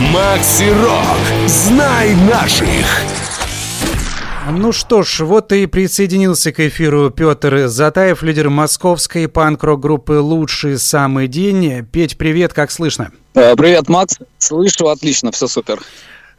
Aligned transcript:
Макси 0.00 0.70
Рок. 0.82 1.46
Знай 1.46 2.14
наших. 2.14 2.86
Ну 4.50 4.72
что 4.72 5.02
ж, 5.02 5.20
вот 5.20 5.52
и 5.52 5.66
присоединился 5.66 6.52
к 6.52 6.60
эфиру 6.60 7.10
Петр 7.10 7.68
Затаев, 7.68 8.22
лидер 8.22 8.48
московской 8.48 9.28
панк-рок 9.28 9.78
группы 9.78 10.14
«Лучший 10.14 10.78
самый 10.78 11.28
день». 11.28 11.86
Петь, 11.92 12.16
привет, 12.16 12.54
как 12.54 12.70
слышно? 12.70 13.12
Э, 13.34 13.54
привет, 13.54 13.88
Макс. 13.88 14.18
Слышу 14.38 14.88
отлично, 14.88 15.30
все 15.32 15.46
супер. 15.46 15.80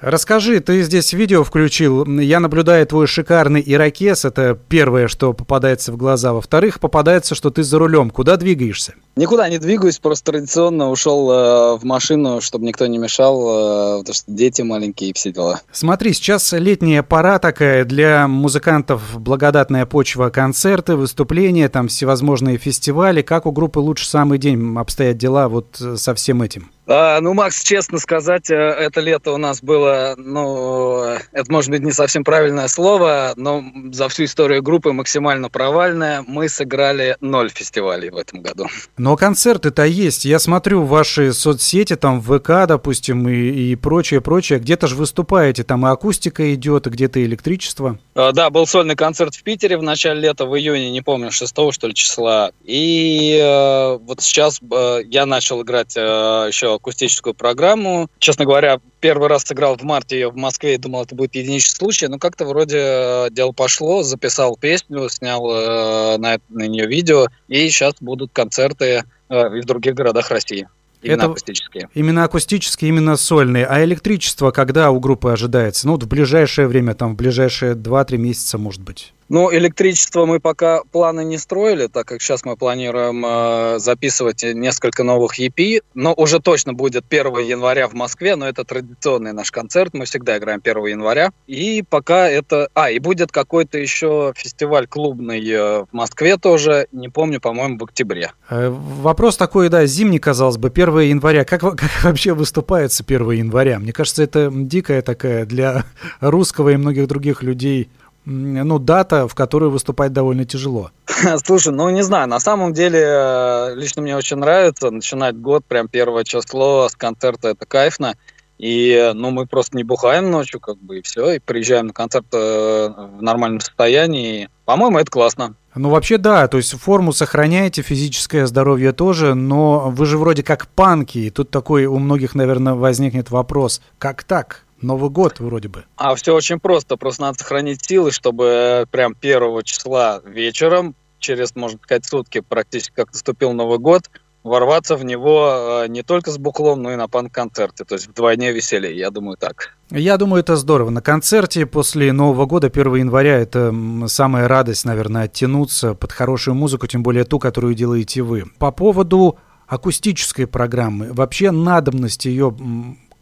Расскажи, 0.01 0.59
ты 0.61 0.81
здесь 0.81 1.13
видео 1.13 1.43
включил. 1.43 2.05
Я 2.05 2.39
наблюдаю 2.39 2.87
твой 2.87 3.05
шикарный 3.05 3.63
ирокез. 3.63 4.25
Это 4.25 4.57
первое, 4.67 5.07
что 5.07 5.33
попадается 5.33 5.91
в 5.91 5.97
глаза. 5.97 6.33
Во-вторых, 6.33 6.79
попадается, 6.79 7.35
что 7.35 7.51
ты 7.51 7.61
за 7.61 7.77
рулем. 7.77 8.09
Куда 8.09 8.35
двигаешься? 8.35 8.95
Никуда 9.15 9.47
не 9.47 9.59
двигаюсь, 9.59 9.99
просто 9.99 10.31
традиционно 10.31 10.89
ушел 10.89 11.29
э, 11.29 11.77
в 11.77 11.83
машину, 11.83 12.41
чтобы 12.41 12.65
никто 12.65 12.87
не 12.87 12.97
мешал, 12.97 13.97
э, 13.97 13.99
потому 13.99 14.15
что 14.15 14.31
дети 14.31 14.61
маленькие 14.61 15.11
и 15.11 15.13
все 15.13 15.31
дела. 15.31 15.61
Смотри, 15.71 16.13
сейчас 16.13 16.51
летняя 16.53 17.03
пора 17.03 17.37
такая 17.37 17.83
для 17.85 18.27
музыкантов, 18.27 19.19
благодатная 19.19 19.85
почва, 19.85 20.29
концерты, 20.29 20.95
выступления, 20.95 21.67
там 21.67 21.89
всевозможные 21.89 22.57
фестивали. 22.57 23.21
Как 23.21 23.45
у 23.45 23.51
группы 23.51 23.79
«Лучше 23.79 24.07
самый 24.07 24.39
день» 24.39 24.77
обстоят 24.77 25.17
дела 25.17 25.49
вот 25.49 25.79
э, 25.79 25.97
со 25.97 26.15
всем 26.15 26.41
этим? 26.41 26.71
А, 26.93 27.21
ну, 27.21 27.33
Макс, 27.33 27.63
честно 27.63 27.99
сказать, 27.99 28.49
э, 28.49 28.55
это 28.55 28.99
лето 28.99 29.31
у 29.31 29.37
нас 29.37 29.61
было, 29.61 30.15
ну, 30.17 31.03
это 31.31 31.49
может 31.49 31.69
быть 31.69 31.81
не 31.81 31.93
совсем 31.93 32.25
правильное 32.25 32.67
слово, 32.67 33.31
но 33.37 33.63
за 33.93 34.09
всю 34.09 34.25
историю 34.25 34.61
группы 34.61 34.91
максимально 34.91 35.49
провальное. 35.49 36.25
Мы 36.27 36.49
сыграли 36.49 37.15
ноль 37.21 37.49
фестивалей 37.49 38.09
в 38.09 38.17
этом 38.17 38.41
году. 38.41 38.67
Но 38.97 39.15
концерты-то 39.15 39.85
есть. 39.85 40.25
Я 40.25 40.37
смотрю 40.39 40.83
ваши 40.83 41.31
соцсети, 41.31 41.95
там 41.95 42.21
ВК, 42.21 42.67
допустим, 42.67 43.29
и, 43.29 43.71
и 43.71 43.75
прочее, 43.77 44.19
прочее. 44.19 44.59
Где-то 44.59 44.87
же 44.87 44.95
выступаете, 44.95 45.63
там 45.63 45.87
и 45.87 45.89
акустика 45.89 46.53
идет, 46.53 46.87
где-то 46.87 47.23
электричество. 47.23 47.99
А, 48.15 48.33
да, 48.33 48.49
был 48.49 48.67
сольный 48.67 48.95
концерт 48.95 49.33
в 49.33 49.43
Питере 49.43 49.77
в 49.77 49.83
начале 49.83 50.19
лета, 50.19 50.45
в 50.45 50.57
июне, 50.57 50.91
не 50.91 51.01
помню, 51.01 51.31
6 51.31 51.55
что 51.71 51.87
ли 51.87 51.93
числа. 51.93 52.51
И 52.65 53.39
э, 53.41 53.97
вот 53.97 54.21
сейчас 54.21 54.59
э, 54.61 54.99
я 55.05 55.25
начал 55.25 55.61
играть 55.61 55.95
э, 55.95 56.01
еще 56.49 56.80
акустическую 56.81 57.33
программу. 57.33 58.09
Честно 58.19 58.45
говоря, 58.45 58.79
первый 58.99 59.29
раз 59.29 59.43
сыграл 59.43 59.77
в 59.77 59.83
марте 59.83 60.19
ее 60.19 60.29
в 60.29 60.35
Москве 60.35 60.75
и 60.75 60.77
думал, 60.77 61.03
это 61.03 61.15
будет 61.15 61.35
единичный 61.35 61.75
случай, 61.75 62.07
но 62.07 62.17
как-то 62.19 62.45
вроде 62.45 62.77
э, 62.77 63.27
дело 63.31 63.51
пошло, 63.51 64.03
записал 64.03 64.57
песню, 64.57 65.07
снял 65.09 65.49
э, 65.49 66.17
на, 66.17 66.37
на 66.49 66.67
нее 66.67 66.87
видео, 66.87 67.27
и 67.47 67.69
сейчас 67.69 67.95
будут 68.01 68.31
концерты 68.33 69.03
э, 69.29 69.49
в 69.61 69.65
других 69.65 69.95
городах 69.95 70.29
России. 70.31 70.67
Именно 71.01 71.21
это 71.21 71.25
акустические. 71.31 71.89
Именно 71.93 72.23
акустические, 72.23 72.89
именно 72.89 73.17
сольные. 73.17 73.65
А 73.65 73.83
электричество 73.83 74.51
когда 74.51 74.91
у 74.91 74.99
группы 74.99 75.31
ожидается? 75.31 75.87
Ну, 75.87 75.93
вот 75.93 76.03
в 76.03 76.07
ближайшее 76.07 76.67
время, 76.67 76.93
там, 76.93 77.13
в 77.13 77.17
ближайшие 77.17 77.73
2-3 77.73 78.17
месяца, 78.17 78.57
может 78.57 78.81
быть. 78.81 79.13
Ну, 79.33 79.49
электричество 79.49 80.25
мы 80.25 80.41
пока 80.41 80.81
планы 80.91 81.23
не 81.23 81.37
строили, 81.37 81.87
так 81.87 82.05
как 82.05 82.21
сейчас 82.21 82.43
мы 82.43 82.57
планируем 82.57 83.25
э, 83.25 83.79
записывать 83.79 84.43
несколько 84.43 85.05
новых 85.05 85.39
EP, 85.39 85.83
но 85.93 86.13
уже 86.13 86.41
точно 86.41 86.73
будет 86.73 87.05
1 87.09 87.37
января 87.37 87.87
в 87.87 87.93
Москве, 87.93 88.35
но 88.35 88.45
это 88.45 88.65
традиционный 88.65 89.31
наш 89.31 89.49
концерт, 89.49 89.93
мы 89.93 90.03
всегда 90.03 90.37
играем 90.37 90.59
1 90.61 90.85
января. 90.85 91.31
И 91.47 91.81
пока 91.81 92.27
это... 92.27 92.67
А, 92.73 92.91
и 92.91 92.99
будет 92.99 93.31
какой-то 93.31 93.77
еще 93.77 94.33
фестиваль 94.35 94.85
клубный 94.85 95.41
э, 95.49 95.83
в 95.83 95.87
Москве 95.93 96.35
тоже, 96.35 96.87
не 96.91 97.07
помню, 97.07 97.39
по-моему, 97.39 97.77
в 97.77 97.85
октябре. 97.85 98.33
Э, 98.49 98.67
вопрос 98.67 99.37
такой, 99.37 99.69
да, 99.69 99.85
зимний, 99.85 100.19
казалось 100.19 100.57
бы, 100.57 100.67
1 100.67 100.99
января. 100.99 101.45
Как, 101.45 101.61
как 101.77 102.03
вообще 102.03 102.33
выступается 102.33 103.05
1 103.07 103.31
января? 103.31 103.79
Мне 103.79 103.93
кажется, 103.93 104.23
это 104.23 104.51
дикая 104.53 105.01
такая 105.01 105.45
для 105.45 105.85
русского 106.19 106.67
и 106.67 106.75
многих 106.75 107.07
других 107.07 107.43
людей 107.43 107.89
ну, 108.25 108.79
дата, 108.79 109.27
в 109.27 109.35
которую 109.35 109.71
выступать 109.71 110.13
довольно 110.13 110.45
тяжело. 110.45 110.91
Слушай, 111.45 111.73
ну 111.73 111.89
не 111.89 112.03
знаю, 112.03 112.27
на 112.27 112.39
самом 112.39 112.73
деле 112.73 112.99
э, 113.01 113.75
лично 113.75 114.01
мне 114.01 114.15
очень 114.15 114.37
нравится 114.37 114.91
начинать 114.91 115.37
год, 115.37 115.65
прям 115.65 115.87
первое 115.87 116.23
число 116.23 116.87
с 116.89 116.95
концерта, 116.95 117.49
это 117.49 117.65
кайфно. 117.65 118.15
И, 118.61 119.11
ну, 119.15 119.31
мы 119.31 119.47
просто 119.47 119.75
не 119.75 119.83
бухаем 119.83 120.29
ночью, 120.29 120.59
как 120.59 120.77
бы, 120.77 120.99
и 120.99 121.01
все, 121.01 121.31
и 121.31 121.39
приезжаем 121.39 121.87
на 121.87 121.93
концерт 121.93 122.27
э, 122.31 122.89
в 123.17 123.19
нормальном 123.19 123.59
состоянии. 123.59 124.49
По-моему, 124.65 124.99
это 124.99 125.09
классно. 125.09 125.55
Ну, 125.73 125.89
вообще, 125.89 126.19
да, 126.19 126.47
то 126.47 126.57
есть 126.57 126.77
форму 126.77 127.11
сохраняете, 127.11 127.81
физическое 127.81 128.45
здоровье 128.45 128.91
тоже, 128.91 129.33
но 129.33 129.89
вы 129.89 130.05
же 130.05 130.19
вроде 130.19 130.43
как 130.43 130.67
панки, 130.67 131.17
и 131.17 131.29
тут 131.31 131.49
такой 131.49 131.85
у 131.85 131.97
многих, 131.97 132.35
наверное, 132.35 132.75
возникнет 132.75 133.31
вопрос, 133.31 133.81
как 133.97 134.23
так? 134.23 134.63
Новый 134.81 135.09
год 135.09 135.39
вроде 135.39 135.67
бы. 135.69 135.85
А 135.95 136.15
все 136.15 136.33
очень 136.33 136.59
просто. 136.59 136.97
Просто 136.97 137.21
надо 137.23 137.39
сохранить 137.39 137.85
силы, 137.85 138.11
чтобы 138.11 138.85
прям 138.91 139.15
первого 139.15 139.63
числа 139.63 140.21
вечером, 140.25 140.95
через, 141.19 141.55
можно 141.55 141.79
сказать, 141.83 142.05
сутки 142.05 142.41
практически 142.41 142.93
как 142.95 143.13
наступил 143.13 143.53
Новый 143.53 143.79
год, 143.79 144.09
ворваться 144.43 144.95
в 144.95 145.05
него 145.05 145.83
э, 145.83 145.87
не 145.87 146.03
только 146.03 146.31
с 146.31 146.37
буклом, 146.37 146.81
но 146.81 146.91
и 146.91 146.95
на 146.95 147.07
панк-концерте. 147.07 147.83
То 147.85 147.95
есть 147.95 148.07
вдвойне 148.07 148.51
веселее, 148.51 148.97
я 148.97 149.11
думаю, 149.11 149.37
так. 149.37 149.75
Я 149.91 150.17
думаю, 150.17 150.41
это 150.41 150.55
здорово. 150.55 150.89
На 150.89 151.01
концерте 151.01 151.65
после 151.65 152.11
Нового 152.11 152.45
года, 152.45 152.67
1 152.67 152.95
января, 152.95 153.37
это 153.37 153.73
самая 154.07 154.47
радость, 154.47 154.85
наверное, 154.85 155.23
оттянуться 155.23 155.93
под 155.93 156.11
хорошую 156.11 156.55
музыку, 156.55 156.87
тем 156.87 157.03
более 157.03 157.23
ту, 157.23 157.39
которую 157.39 157.75
делаете 157.75 158.23
вы. 158.23 158.45
По 158.57 158.71
поводу 158.71 159.37
акустической 159.67 160.47
программы, 160.47 161.13
вообще 161.13 161.51
надобность 161.51 162.25
ее 162.25 162.53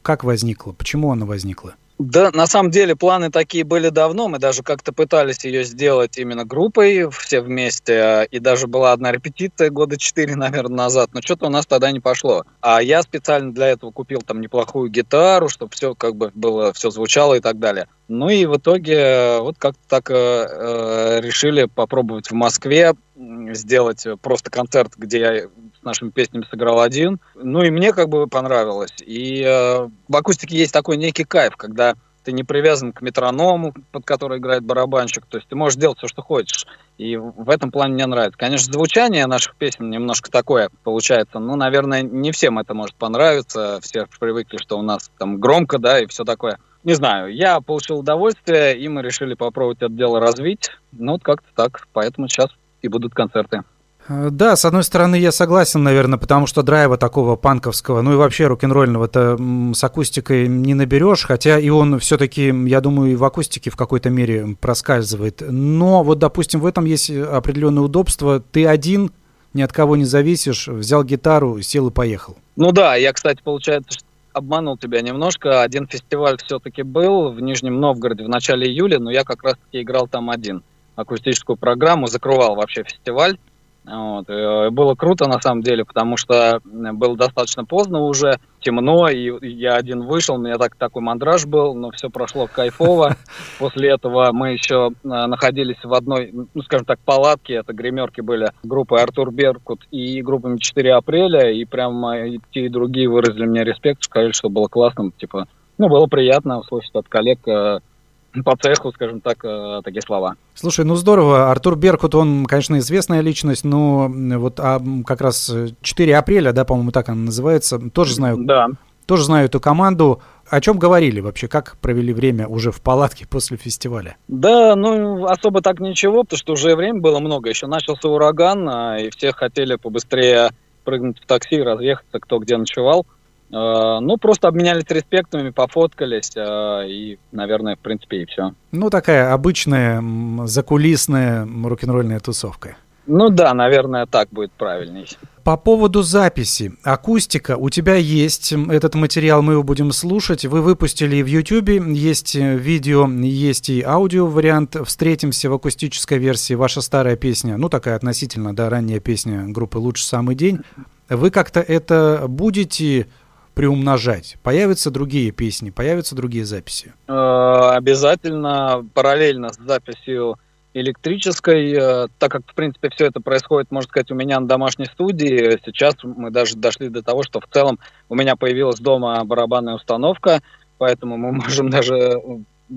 как 0.02 0.24
возникла? 0.24 0.72
Почему 0.72 1.12
она 1.12 1.26
возникла? 1.26 1.76
Да, 2.00 2.32
на 2.32 2.48
самом 2.48 2.72
деле 2.72 2.96
планы 2.96 3.30
такие 3.30 3.66
были 3.66 3.90
давно. 3.90 4.30
Мы 4.30 4.40
даже 4.40 4.64
как-то 4.64 4.94
пытались 4.94 5.44
ее 5.44 5.66
сделать 5.66 6.18
именно 6.18 6.46
группой, 6.46 7.10
все 7.12 7.42
вместе. 7.42 8.26
И 8.32 8.40
даже 8.40 8.68
была 8.68 8.94
одна 8.94 9.12
репетиция 9.12 9.70
года 9.70 9.98
четыре, 9.98 10.38
наверное, 10.38 10.78
назад. 10.78 11.10
Но 11.12 11.22
что-то 11.22 11.48
у 11.48 11.50
нас 11.50 11.66
тогда 11.66 11.92
не 11.92 12.00
пошло. 12.00 12.46
А 12.62 12.82
я 12.82 13.02
специально 13.02 13.54
для 13.54 13.68
этого 13.68 13.92
купил 13.92 14.22
там 14.22 14.40
неплохую 14.40 14.90
гитару, 14.90 15.50
чтобы 15.50 15.74
все 15.74 15.94
как 15.94 16.16
бы 16.16 16.32
было, 16.34 16.72
все 16.72 16.90
звучало 16.90 17.34
и 17.34 17.42
так 17.42 17.60
далее. 17.60 17.90
Ну 18.08 18.30
и 18.30 18.46
в 18.46 18.56
итоге 18.58 18.96
э, 18.96 19.40
вот 19.42 19.58
как-то 19.60 19.82
так 19.90 20.10
э, 20.10 20.16
э, 20.16 21.20
решили 21.22 21.66
попробовать 21.66 22.32
в 22.32 22.34
Москве 22.34 22.94
сделать 23.52 24.08
просто 24.22 24.50
концерт, 24.50 24.94
где 24.98 25.20
я 25.20 25.48
с 25.80 25.84
нашими 25.84 26.10
песнями 26.10 26.46
сыграл 26.50 26.82
один. 26.82 27.20
Ну 27.36 27.62
и 27.64 27.70
мне 27.70 27.94
как 27.94 28.10
бы 28.10 28.28
понравилось. 28.28 28.94
И 29.06 29.44
э, 29.46 29.88
в 30.08 30.16
акустике 30.16 30.58
есть 30.58 30.74
такой 30.74 30.98
некий 30.98 31.24
кайф, 31.24 31.56
когда 31.56 31.89
ты 32.30 32.34
не 32.34 32.44
привязан 32.44 32.94
к 32.94 33.02
метроному, 33.02 33.74
под 33.92 34.06
который 34.06 34.38
играет 34.38 34.64
барабанщик, 34.64 35.26
то 35.26 35.38
есть 35.38 35.50
ты 35.50 35.56
можешь 35.56 35.80
делать 35.80 35.98
все, 35.98 36.08
что 36.08 36.22
хочешь. 36.22 36.68
И 37.00 37.18
в 37.18 37.50
этом 37.50 37.72
плане 37.72 37.96
мне 37.96 38.06
нравится. 38.06 38.38
Конечно, 38.38 38.72
звучание 38.72 39.26
наших 39.26 39.56
песен 39.56 39.90
немножко 39.90 40.30
такое 40.30 40.70
получается. 40.84 41.40
Ну, 41.40 41.56
наверное, 41.56 42.04
не 42.04 42.32
всем 42.32 42.60
это 42.60 42.76
может 42.76 42.96
понравиться. 42.96 43.80
Все 43.82 44.06
привыкли, 44.20 44.58
что 44.58 44.78
у 44.78 44.84
нас 44.84 45.10
там 45.18 45.40
громко, 45.40 45.80
да, 45.80 46.00
и 46.00 46.06
все 46.06 46.24
такое. 46.24 46.60
Не 46.84 46.94
знаю, 46.94 47.34
я 47.34 47.62
получил 47.62 47.98
удовольствие, 47.98 48.78
и 48.78 48.88
мы 48.90 49.02
решили 49.02 49.34
попробовать 49.34 49.82
это 49.82 49.92
дело 49.92 50.20
развить. 50.20 50.70
Ну, 50.92 51.14
вот 51.14 51.24
как-то 51.24 51.48
так. 51.56 51.88
Поэтому 51.94 52.28
сейчас 52.28 52.52
и 52.84 52.90
будут 52.90 53.16
концерты. 53.16 53.64
Э, 54.10 54.30
да, 54.32 54.56
с 54.56 54.66
одной 54.66 54.84
стороны, 54.84 55.16
я 55.16 55.32
согласен, 55.32 55.84
наверное, 55.84 56.18
потому 56.18 56.48
что 56.48 56.64
драйва 56.64 56.98
такого 56.98 57.36
панковского, 57.36 58.02
ну 58.02 58.14
и 58.14 58.16
вообще 58.16 58.48
рок-н-ролльного-то 58.48 59.38
с 59.74 59.84
акустикой 59.84 60.48
не 60.48 60.74
наберешь, 60.74 61.26
хотя 61.26 61.60
и 61.60 61.70
он 61.70 62.00
все-таки, 62.00 62.54
я 62.68 62.82
думаю, 62.82 63.14
и 63.14 63.16
в 63.16 63.24
акустике 63.24 63.70
в 63.70 63.76
какой-то 63.76 64.10
мере 64.10 64.58
проскальзывает. 64.60 65.44
Но 65.48 66.04
вот, 66.04 66.18
допустим, 66.18 66.60
в 66.60 66.66
этом 66.66 66.86
есть 66.86 67.12
определенное 67.12 67.84
удобство. 67.84 68.40
Ты 68.40 68.66
один, 68.66 69.12
ни 69.54 69.62
от 69.62 69.72
кого 69.72 69.96
не 69.96 70.06
зависишь, 70.06 70.68
взял 70.68 71.04
гитару, 71.04 71.62
сел 71.62 71.88
и 71.90 71.92
поехал. 71.92 72.36
Ну 72.56 72.72
да, 72.72 72.96
я, 72.96 73.14
кстати, 73.14 73.42
получается, 73.44 74.00
обманул 74.34 74.78
тебя 74.78 75.02
немножко. 75.02 75.62
Один 75.62 75.88
фестиваль 75.88 76.38
все-таки 76.44 76.82
был 76.82 77.32
в 77.32 77.40
Нижнем 77.42 77.80
Новгороде 77.80 78.24
в 78.24 78.30
начале 78.30 78.68
июля, 78.68 79.00
но 79.00 79.12
я 79.12 79.24
как 79.24 79.44
раз-таки 79.44 79.82
играл 79.82 80.08
там 80.08 80.30
один 80.32 80.64
акустическую 80.96 81.56
программу, 81.56 82.08
закрывал 82.08 82.56
вообще 82.56 82.84
фестиваль. 82.84 83.38
Вот. 83.86 84.30
Э, 84.30 84.70
было 84.70 84.96
круто 84.96 85.28
на 85.28 85.40
самом 85.42 85.62
деле, 85.64 85.86
потому 85.86 86.18
что 86.18 86.60
было 86.64 87.16
достаточно 87.16 87.66
поздно 87.66 88.02
уже, 88.02 88.40
темно, 88.60 89.08
и 89.10 89.32
я 89.48 89.76
один 89.76 90.04
вышел, 90.04 90.36
у 90.36 90.40
меня 90.40 90.58
так, 90.58 90.76
такой 90.76 91.02
мандраж 91.02 91.46
был, 91.46 91.74
но 91.74 91.92
все 91.92 92.10
прошло 92.10 92.48
кайфово. 92.48 93.16
После 93.60 93.90
этого 93.90 94.32
мы 94.32 94.52
еще 94.52 94.92
э, 94.92 95.08
находились 95.08 95.84
в 95.84 95.94
одной, 95.94 96.32
ну, 96.32 96.62
скажем 96.64 96.86
так, 96.86 97.00
палатке, 97.00 97.56
это 97.56 97.74
гримерки 97.74 98.22
были 98.22 98.52
группой 98.64 99.02
Артур 99.02 99.32
Беркут 99.32 99.88
и 99.92 100.22
группами 100.22 100.58
4 100.58 100.94
апреля, 100.94 101.52
и 101.52 101.66
прям 101.66 102.06
и 102.14 102.40
те, 102.52 102.66
и 102.66 102.70
другие 102.70 103.10
выразили 103.10 103.46
мне 103.46 103.64
респект, 103.64 104.04
сказали, 104.04 104.32
что 104.32 104.50
было 104.50 104.68
классно, 104.68 105.12
типа, 105.18 105.48
ну, 105.78 105.88
было 105.88 106.08
приятно 106.08 106.60
услышать 106.60 106.94
от 106.94 107.08
коллег 107.08 107.40
э, 107.48 107.80
по 108.44 108.56
цеху, 108.56 108.92
скажем 108.92 109.22
так, 109.22 109.44
э, 109.44 109.82
такие 109.84 110.02
слова. 110.02 110.36
Слушай, 110.54 110.86
ну 110.86 110.96
здорово. 110.96 111.52
Артур 111.52 111.76
Беркут, 111.76 112.16
он, 112.16 112.46
конечно, 112.46 112.78
известная 112.80 113.22
личность, 113.22 113.64
но 113.64 114.08
вот 114.10 114.60
а, 114.60 114.82
как 115.06 115.22
раз 115.22 115.52
4 115.82 116.18
апреля, 116.18 116.54
да, 116.54 116.66
по-моему, 116.66 116.92
так 116.92 117.10
она 117.10 117.22
называется, 117.24 117.80
тоже 117.92 118.14
знаю. 118.14 118.38
Да. 118.40 118.68
тоже 119.06 119.24
знаю 119.24 119.46
эту 119.46 119.60
команду. 119.60 120.22
О 120.50 120.62
чем 120.62 120.80
говорили 120.80 121.20
вообще? 121.20 121.48
Как 121.48 121.78
провели 121.80 122.12
время 122.12 122.48
уже 122.48 122.72
в 122.72 122.82
палатке 122.82 123.28
после 123.28 123.58
фестиваля? 123.58 124.18
Да, 124.28 124.76
ну, 124.76 125.26
особо 125.26 125.62
так 125.62 125.80
ничего, 125.80 126.24
потому 126.24 126.38
что 126.38 126.54
уже 126.54 126.76
время 126.76 127.00
было 127.00 127.20
много. 127.20 127.50
Еще 127.50 127.68
начался 127.68 128.08
ураган, 128.10 128.68
а, 128.68 129.00
и 129.00 129.10
все 129.12 129.32
хотели 129.32 129.76
побыстрее 129.76 130.50
прыгнуть 130.84 131.20
в 131.20 131.26
такси 131.28 131.58
и 131.58 131.62
разъехаться, 131.62 132.20
кто 132.20 132.40
где 132.40 132.58
ночевал. 132.58 133.06
А, 133.52 134.00
ну, 134.00 134.18
просто 134.18 134.48
обменялись 134.48 134.86
респектами, 134.90 135.50
пофоткались, 135.50 136.32
а, 136.38 136.84
и, 136.84 137.18
наверное, 137.32 137.76
в 137.76 137.80
принципе, 137.80 138.24
и 138.24 138.26
все. 138.26 138.54
Ну, 138.72 138.90
такая 138.90 139.34
обычная 139.34 140.04
закулисная 140.46 141.48
рок-н-ролльная 141.64 142.20
тусовка. 142.20 142.76
Ну 143.12 143.30
да, 143.30 143.56
наверное, 143.56 144.06
так 144.06 144.30
будет 144.30 144.52
правильней. 144.52 145.08
По 145.44 145.58
поводу 145.58 146.04
записи. 146.04 146.74
Акустика. 146.84 147.58
У 147.58 147.72
тебя 147.72 147.96
есть 147.96 148.54
этот 148.54 148.94
материал, 148.94 149.42
мы 149.42 149.54
его 149.54 149.64
будем 149.64 149.92
слушать. 149.94 150.46
Вы 150.46 150.62
выпустили 150.62 151.24
в 151.24 151.26
YouTube, 151.26 151.70
есть 151.88 152.36
видео, 152.36 153.10
есть 153.10 153.70
и 153.70 153.82
аудио 153.82 154.28
вариант. 154.28 154.76
Встретимся 154.86 155.50
в 155.50 155.54
акустической 155.54 156.20
версии. 156.20 156.54
Ваша 156.54 156.82
старая 156.82 157.16
песня, 157.16 157.58
ну 157.58 157.68
такая 157.68 157.96
относительно, 157.96 158.56
да, 158.56 158.70
ранняя 158.70 159.00
песня 159.00 159.46
группы 159.48 159.80
«Лучший 159.80 160.04
самый 160.04 160.36
день». 160.36 160.60
Вы 161.10 161.32
как-то 161.32 161.62
это 161.62 162.26
будете 162.28 163.08
приумножать? 163.60 164.38
Появятся 164.42 164.90
другие 164.90 165.32
песни, 165.32 165.70
появятся 165.70 166.16
другие 166.16 166.46
записи? 166.46 166.94
Э, 167.10 167.72
обязательно 167.74 168.88
параллельно 168.94 169.52
с 169.52 169.58
записью 169.58 170.38
электрической, 170.74 171.74
э, 171.74 172.08
так 172.20 172.32
как, 172.32 172.44
в 172.48 172.56
принципе, 172.56 172.90
все 172.90 173.08
это 173.08 173.20
происходит, 173.20 173.70
можно 173.70 173.90
сказать, 173.90 174.12
у 174.12 174.16
меня 174.16 174.40
на 174.40 174.48
домашней 174.48 174.86
студии. 174.86 175.60
Сейчас 175.66 175.96
мы 176.04 176.32
даже 176.32 176.56
дошли 176.56 176.88
до 176.88 177.04
того, 177.04 177.22
что 177.24 177.42
в 177.42 177.48
целом 177.52 177.80
у 178.08 178.16
меня 178.16 178.38
появилась 178.38 178.80
дома 178.80 179.26
барабанная 179.26 179.76
установка, 179.76 180.40
поэтому 180.78 181.18
мы 181.18 181.32
можем 181.44 181.70
даже 181.70 182.14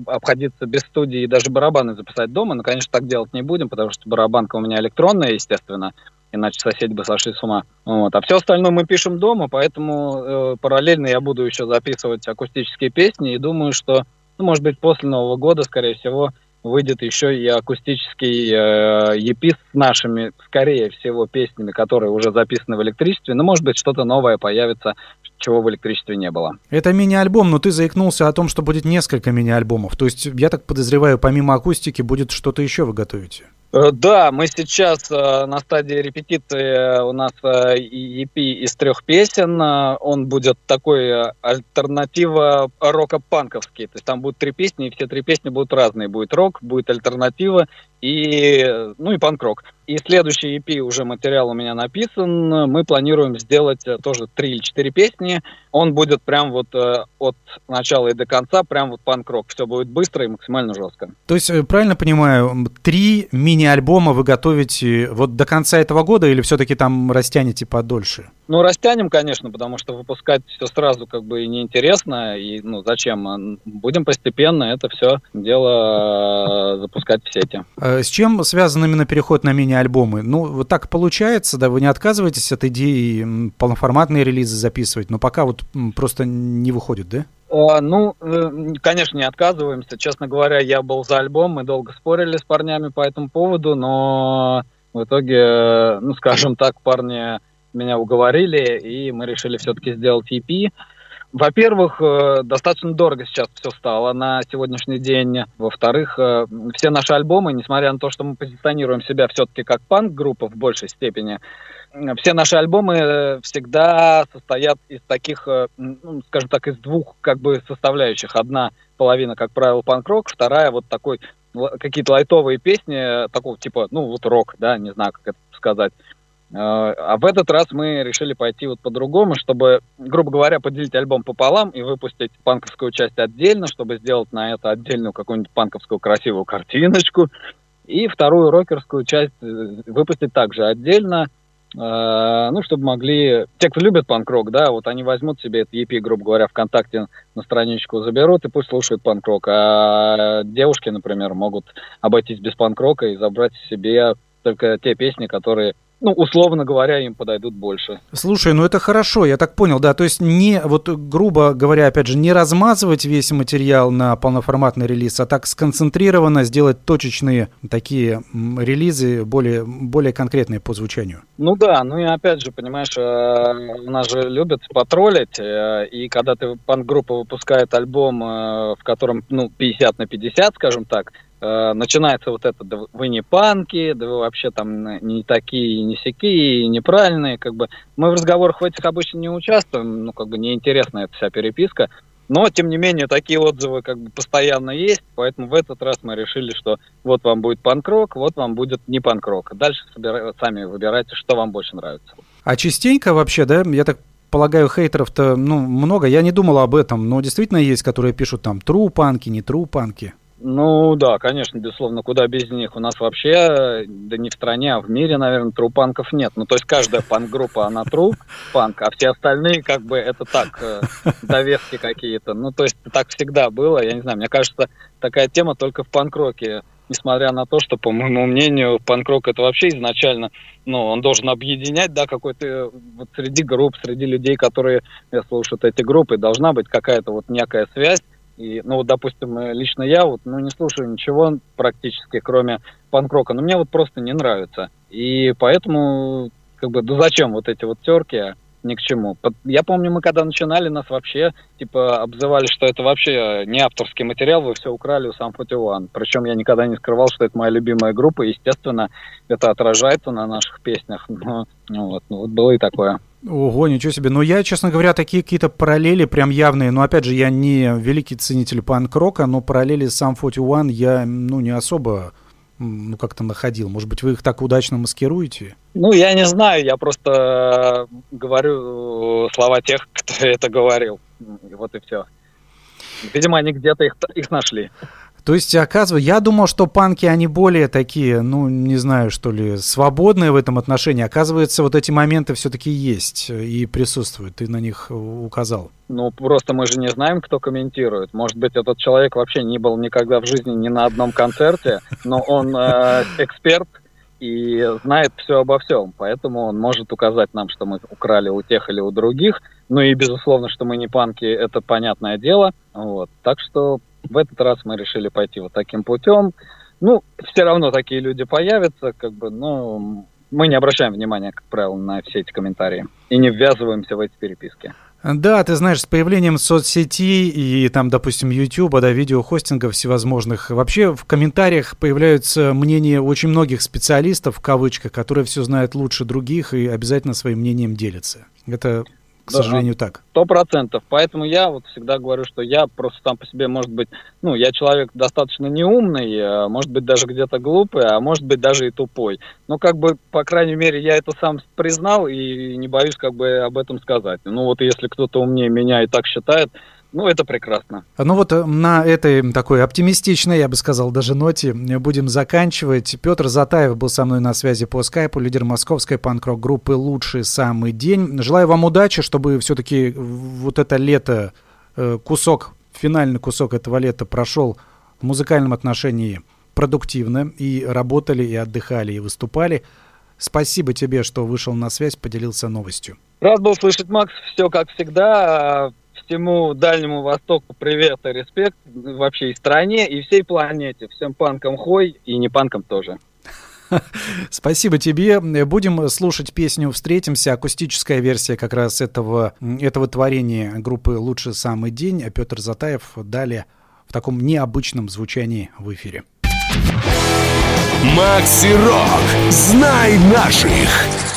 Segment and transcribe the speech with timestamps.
[0.05, 2.55] обходиться без студии и даже барабаны записать дома.
[2.55, 5.93] Но, конечно, так делать не будем, потому что барабанка у меня электронная, естественно,
[6.33, 7.63] иначе соседи бы сошли с ума.
[7.85, 8.13] Вот.
[8.13, 13.35] А все остальное мы пишем дома, поэтому э, параллельно я буду еще записывать акустические песни
[13.35, 14.03] и думаю, что,
[14.37, 16.31] ну, может быть, после Нового года, скорее всего,
[16.63, 22.83] выйдет еще и акустический э, EP с нашими, скорее всего, песнями, которые уже записаны в
[22.83, 23.33] электричестве.
[23.33, 24.95] Но, может быть, что-то новое появится,
[25.37, 26.53] чего в электричестве не было.
[26.69, 29.97] Это мини-альбом, но ты заикнулся о том, что будет несколько мини-альбомов.
[29.97, 33.43] То есть, я так подозреваю, помимо акустики будет что-то еще вы готовите?
[33.73, 39.59] Э, да, мы сейчас э, на стадии репетиции у нас э, EP из трех песен.
[39.59, 43.87] Он будет такой альтернатива рока-панковский.
[43.87, 46.07] То есть там будут три песни, и все три песни будут разные.
[46.07, 47.67] Будет рок, будет альтернатива
[47.99, 48.63] и,
[48.99, 49.63] ну и панк-рок.
[49.85, 52.71] И следующий EP уже материал у меня написан.
[52.71, 55.41] Мы планируем сделать э, тоже три или четыре песни.
[55.71, 57.35] Он будет прям вот э, от
[57.67, 59.47] начала и до конца, прям вот панк-рок.
[59.49, 61.09] Все будет быстро и максимально жестко.
[61.25, 66.41] То есть, э, правильно понимаю, три мини-альбома вы готовите вот до конца этого года или
[66.41, 68.29] все-таки там растянете подольше?
[68.47, 72.37] Ну, растянем, конечно, потому что выпускать все сразу как бы неинтересно.
[72.37, 73.59] И, ну, зачем?
[73.65, 77.63] Будем постепенно это все дело запускать в сети.
[77.77, 80.21] С чем связан именно переход на мини мини-альбомы.
[80.21, 85.45] Ну, вот так получается, да, вы не отказываетесь от идеи полноформатные релизы записывать, но пока
[85.45, 85.63] вот
[85.95, 87.25] просто не выходит, да?
[87.49, 89.97] А, ну, э, конечно, не отказываемся.
[89.97, 94.63] Честно говоря, я был за альбом, мы долго спорили с парнями по этому поводу, но
[94.93, 97.39] в итоге, э, ну, скажем так, парни
[97.73, 100.71] меня уговорили, и мы решили все-таки сделать EP.
[101.33, 105.45] Во-первых, э, достаточно дорого сейчас все стало на сегодняшний день.
[105.57, 110.47] Во-вторых, э, все наши альбомы, несмотря на то, что мы позиционируем себя все-таки как панк-группа
[110.47, 111.39] в большей степени,
[112.17, 115.47] все наши альбомы э, всегда состоят из таких,
[115.77, 118.35] ну, скажем так, из двух как бы составляющих.
[118.35, 121.19] Одна половина, как правило, панк-рок, вторая вот такой
[121.79, 125.93] какие-то лайтовые песни такого типа, ну вот рок, да, не знаю, как это сказать.
[126.53, 131.23] Э, а в этот раз мы решили пойти вот по-другому, чтобы, грубо говоря, поделить альбом
[131.23, 137.27] пополам и выпустить панковскую часть отдельно, чтобы сделать на это отдельную какую-нибудь панковскую красивую картиночку.
[137.85, 141.25] И вторую рокерскую часть э, выпустить также отдельно,
[141.75, 143.45] э, ну, чтобы могли...
[143.57, 147.41] Те, кто любит панк-рок, да, вот они возьмут себе этот EP, грубо говоря, ВКонтакте на
[147.41, 149.47] страничку заберут и пусть слушают панк-рок.
[149.47, 151.65] А девушки, например, могут
[151.99, 154.13] обойтись без панк-рока и забрать себе
[154.43, 158.01] только те песни, которые ну, условно говоря, им подойдут больше.
[158.11, 162.07] Слушай, ну это хорошо, я так понял, да, то есть не, вот грубо говоря, опять
[162.07, 169.23] же, не размазывать весь материал на полноформатный релиз, а так сконцентрированно сделать точечные такие релизы,
[169.23, 171.21] более, более конкретные по звучанию.
[171.37, 176.09] Ну да, ну и опять же, понимаешь, э, у нас же любят потроллить, э, и
[176.09, 181.13] когда ты панк-группа выпускает альбом, э, в котором, ну, 50 на 50, скажем так,
[181.43, 185.97] Э, начинается вот это, да вы не панки, да вы вообще там не такие, не
[185.97, 187.67] сякие, неправильные, как бы.
[187.97, 191.89] Мы в разговорах в этих обычно не участвуем, ну, как бы неинтересна эта вся переписка,
[192.29, 196.15] но, тем не менее, такие отзывы как бы постоянно есть, поэтому в этот раз мы
[196.15, 199.51] решили, что вот вам будет панк-рок, вот вам будет не панк-рок.
[199.53, 200.33] Дальше собира...
[200.39, 202.15] сами выбирайте, что вам больше нравится.
[202.45, 206.07] А частенько вообще, да, я так полагаю, хейтеров-то ну, много.
[206.07, 209.67] Я не думал об этом, но действительно есть, которые пишут там true панки, не true
[209.67, 210.13] панки.
[210.45, 212.75] Ну да, конечно, безусловно, куда без них.
[212.75, 216.33] У нас вообще, да не в стране, а в мире, наверное, трупанков нет.
[216.35, 218.15] Ну то есть каждая панк-группа, она труп,
[218.51, 220.81] панк, а все остальные как бы это так, э,
[221.21, 222.33] довески какие-то.
[222.33, 224.67] Ну то есть так всегда было, я не знаю, мне кажется,
[224.99, 229.69] такая тема только в панк-роке несмотря на то, что, по моему мнению, панк-рок это вообще
[229.69, 230.29] изначально,
[230.65, 234.81] ну, он должен объединять, да, какой-то, вот среди групп, среди людей, которые
[235.27, 238.01] слушают эти группы, должна быть какая-то вот некая связь,
[238.37, 242.59] и, ну, вот, допустим, лично я вот, ну, не слушаю ничего практически, кроме
[242.89, 244.69] панк-рока, но мне вот просто не нравится.
[244.89, 248.33] И поэтому, как бы, да зачем вот эти вот терки?
[248.63, 249.17] ни к чему.
[249.43, 254.41] Я помню, мы когда начинали, нас вообще типа обзывали, что это вообще не авторский материал,
[254.41, 255.89] вы все украли у сам 41.
[255.91, 258.89] Причем я никогда не скрывал, что это моя любимая группа, естественно,
[259.27, 261.05] это отражается на наших песнях.
[261.09, 262.99] Но, ну, вот, ну, вот было и такое.
[263.27, 264.09] Ого, ничего себе.
[264.09, 266.71] Ну, я, честно говоря, такие какие-то параллели прям явные.
[266.71, 271.39] Но, опять же, я не великий ценитель панк-рока, но параллели с сам 41 я, ну,
[271.39, 272.13] не особо
[272.59, 273.69] ну, как-то находил?
[273.69, 275.55] Может быть, вы их так удачно маскируете?
[275.73, 280.99] Ну, я не знаю, я просто говорю слова тех, кто это говорил.
[281.19, 282.05] Вот и все.
[283.13, 284.69] Видимо, они где-то их, их нашли.
[285.23, 289.57] То есть, оказывается, я думал, что панки, они более такие, ну, не знаю, что ли,
[289.57, 291.03] свободные в этом отношении.
[291.03, 294.35] Оказывается, вот эти моменты все-таки есть и присутствуют.
[294.35, 295.71] Ты на них указал.
[295.87, 298.13] Ну, просто мы же не знаем, кто комментирует.
[298.13, 302.19] Может быть, этот человек вообще не был никогда в жизни ни на одном концерте, но
[302.19, 303.69] он э, эксперт
[304.19, 305.93] и знает все обо всем.
[305.97, 309.41] Поэтому он может указать нам, что мы украли у тех или у других.
[309.69, 312.51] Ну и, безусловно, что мы не панки, это понятное дело.
[312.73, 313.09] Вот.
[313.21, 316.33] Так что в этот раз мы решили пойти вот таким путем.
[316.81, 321.75] Ну, все равно такие люди появятся, как бы, но мы не обращаем внимания, как правило,
[321.75, 324.73] на все эти комментарии и не ввязываемся в эти переписки.
[325.03, 331.03] Да, ты знаешь, с появлением соцсетей и там, допустим, YouTube, да, видеохостингов всевозможных, вообще в
[331.03, 337.13] комментариях появляются мнения очень многих специалистов, в кавычках, которые все знают лучше других и обязательно
[337.13, 338.27] своим мнением делятся.
[338.47, 338.85] Это
[339.25, 340.03] к да, сожалению, так.
[340.11, 340.83] Сто процентов.
[340.89, 343.87] Поэтому я вот всегда говорю, что я просто сам по себе, может быть,
[344.21, 348.67] ну, я человек достаточно неумный, а может быть, даже где-то глупый, а может быть, даже
[348.67, 349.19] и тупой.
[349.47, 353.37] Но, как бы, по крайней мере, я это сам признал и не боюсь, как бы,
[353.37, 354.19] об этом сказать.
[354.25, 356.49] Ну, вот если кто-то умнее меня и так считает,
[356.93, 357.85] ну, это прекрасно.
[357.97, 362.97] Ну вот э, на этой такой оптимистичной, я бы сказал, даже ноте будем заканчивать.
[363.01, 367.71] Петр Затаев был со мной на связи по скайпу, лидер московской панк-рок группы «Лучший самый
[367.71, 368.21] день».
[368.21, 371.33] Желаю вам удачи, чтобы все-таки вот это лето,
[371.75, 374.57] э, кусок, финальный кусок этого лета прошел
[375.01, 376.21] в музыкальном отношении
[376.53, 379.63] продуктивно, и работали, и отдыхали, и выступали.
[380.19, 382.97] Спасибо тебе, что вышел на связь, поделился новостью.
[383.19, 384.13] Рад был слышать, Макс.
[384.33, 390.87] Все как всегда всему Дальнему Востоку привет и респект вообще и стране, и всей планете.
[390.89, 392.97] Всем панкам хой и не панкам тоже.
[394.29, 395.19] Спасибо тебе.
[395.19, 397.33] Будем слушать песню «Встретимся».
[397.33, 402.03] Акустическая версия как раз этого, этого творения группы «Лучший самый день».
[402.03, 403.45] А Петр Затаев далее
[403.87, 406.03] в таком необычном звучании в эфире.
[407.95, 409.31] Макси Рок.
[409.31, 411.12] Знай наших.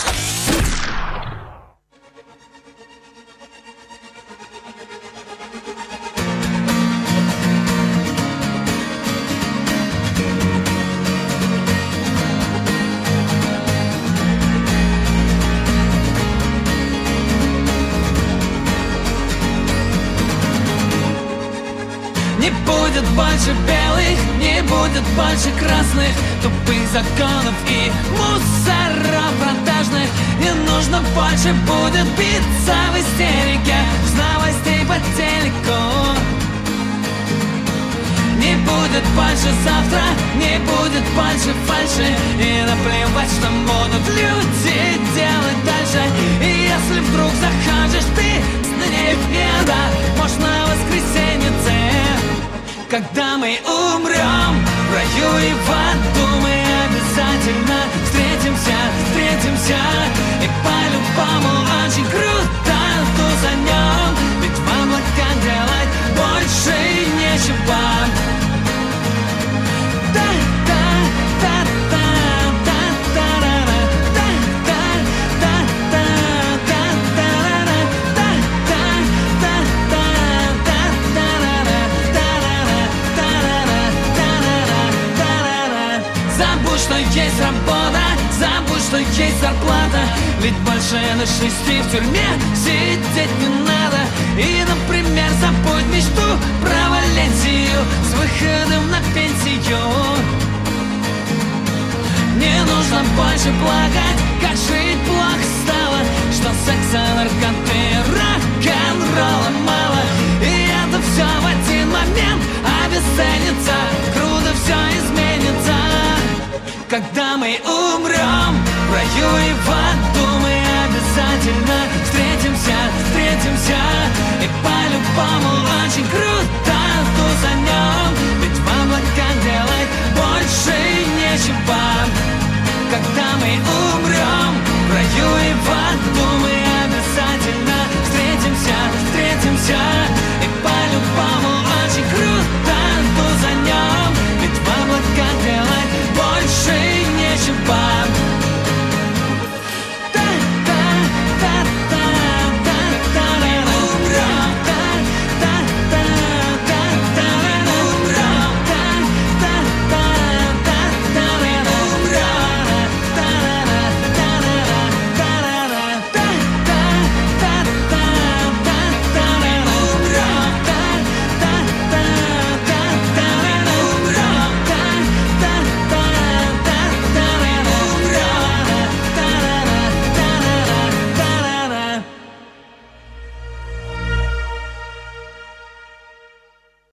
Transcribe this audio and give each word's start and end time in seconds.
Больше 23.16 23.52
белых, 23.66 24.18
не 24.38 24.62
будет 24.62 25.04
больше 25.16 25.50
красных. 25.58 26.12
Тупых 26.42 26.86
законов 26.92 27.56
и 27.66 27.90
мусоров 28.12 29.32
продажных. 29.40 30.08
Не 30.38 30.52
нужно 30.68 31.00
больше 31.16 31.52
будет 31.64 32.06
биться 32.18 32.76
в 32.92 32.96
истерике. 33.00 33.78
С 34.06 34.12
новостей 34.12 34.84
по 34.86 34.96
телеку. 35.16 35.80
Не 38.36 38.54
будет 38.68 39.04
больше 39.16 39.50
завтра, 39.64 40.04
не 40.36 40.58
будет 40.60 41.04
больше 41.16 41.50
фальши. 41.66 42.08
И 42.38 42.62
наплевать, 42.68 43.32
что 43.32 43.48
будут 43.64 44.06
люди 44.08 45.00
делать 45.16 45.60
дальше. 45.64 46.02
И 46.42 46.68
если 46.68 47.00
вдруг 47.00 47.32
захочешь 47.40 48.08
ты 48.14 48.28
с 48.62 48.88
дней 48.88 49.16
еда 49.32 49.90
Можно 50.18 50.48
воскресенье 50.68 51.50
когда 52.88 53.36
мы 53.36 53.58
умрем. 53.64 54.66
В 54.88 54.94
раю 54.94 55.38
и 55.38 55.52
в 55.52 55.70
аду 55.70 56.26
мы 56.42 56.54
обязательно 56.84 57.78
встретимся, 58.04 58.76
встретимся. 59.04 59.78
И 60.42 60.46
по-любому 60.64 61.66
очень 61.86 62.04
круто 62.06 62.78
тусанем 63.16 64.16
Ведь 64.42 64.58
в 64.58 64.68
облаках 64.82 65.34
делать 65.42 65.90
больше 66.16 66.85
Ведь 90.46 90.54
больше 90.58 90.94
на 91.16 91.26
шести 91.26 91.80
в 91.82 91.90
тюрьме 91.90 92.28
сидеть 92.54 93.34
не 93.40 93.48
надо. 93.66 93.98
И, 94.38 94.62
например, 94.62 95.28
забудь 95.40 95.86
мечту 95.92 96.22
про 96.62 96.88
Валентию 96.88 97.80
С 98.08 98.14
выходом 98.14 98.88
на 98.88 99.00
пенсию. 99.12 99.76
Не 102.36 102.60
нужно 102.62 103.02
больше 103.16 103.50
плакать, 103.60 104.18
как 104.40 104.52
жить 104.52 105.00
плохо 105.08 105.42
стало 105.64 105.98
Что 106.30 106.50
секса, 106.64 107.02
наркоты, 107.16 107.82
рок-н-ролла 108.14 109.50
мало. 109.66 110.02
И 110.40 110.70
это 110.70 111.02
все 111.10 111.24
в 111.24 111.44
один 111.44 111.90
момент 111.90 112.42
обесценится 112.84 113.74
Круто 114.14 114.54
все 114.62 114.78
изменится. 114.96 115.74
Когда 116.88 117.36
мы 117.36 117.58
умрем 117.64 118.64
в 118.88 118.92
раю 118.92 119.36
и 119.38 119.52
в 119.52 119.70
аду 119.70 120.15
обязательно 121.46 121.74
встретимся, 122.04 122.74
встретимся. 123.04 123.76
И 124.42 124.48
по-любому 124.62 125.62
очень 125.84 126.06
круто 126.08 126.75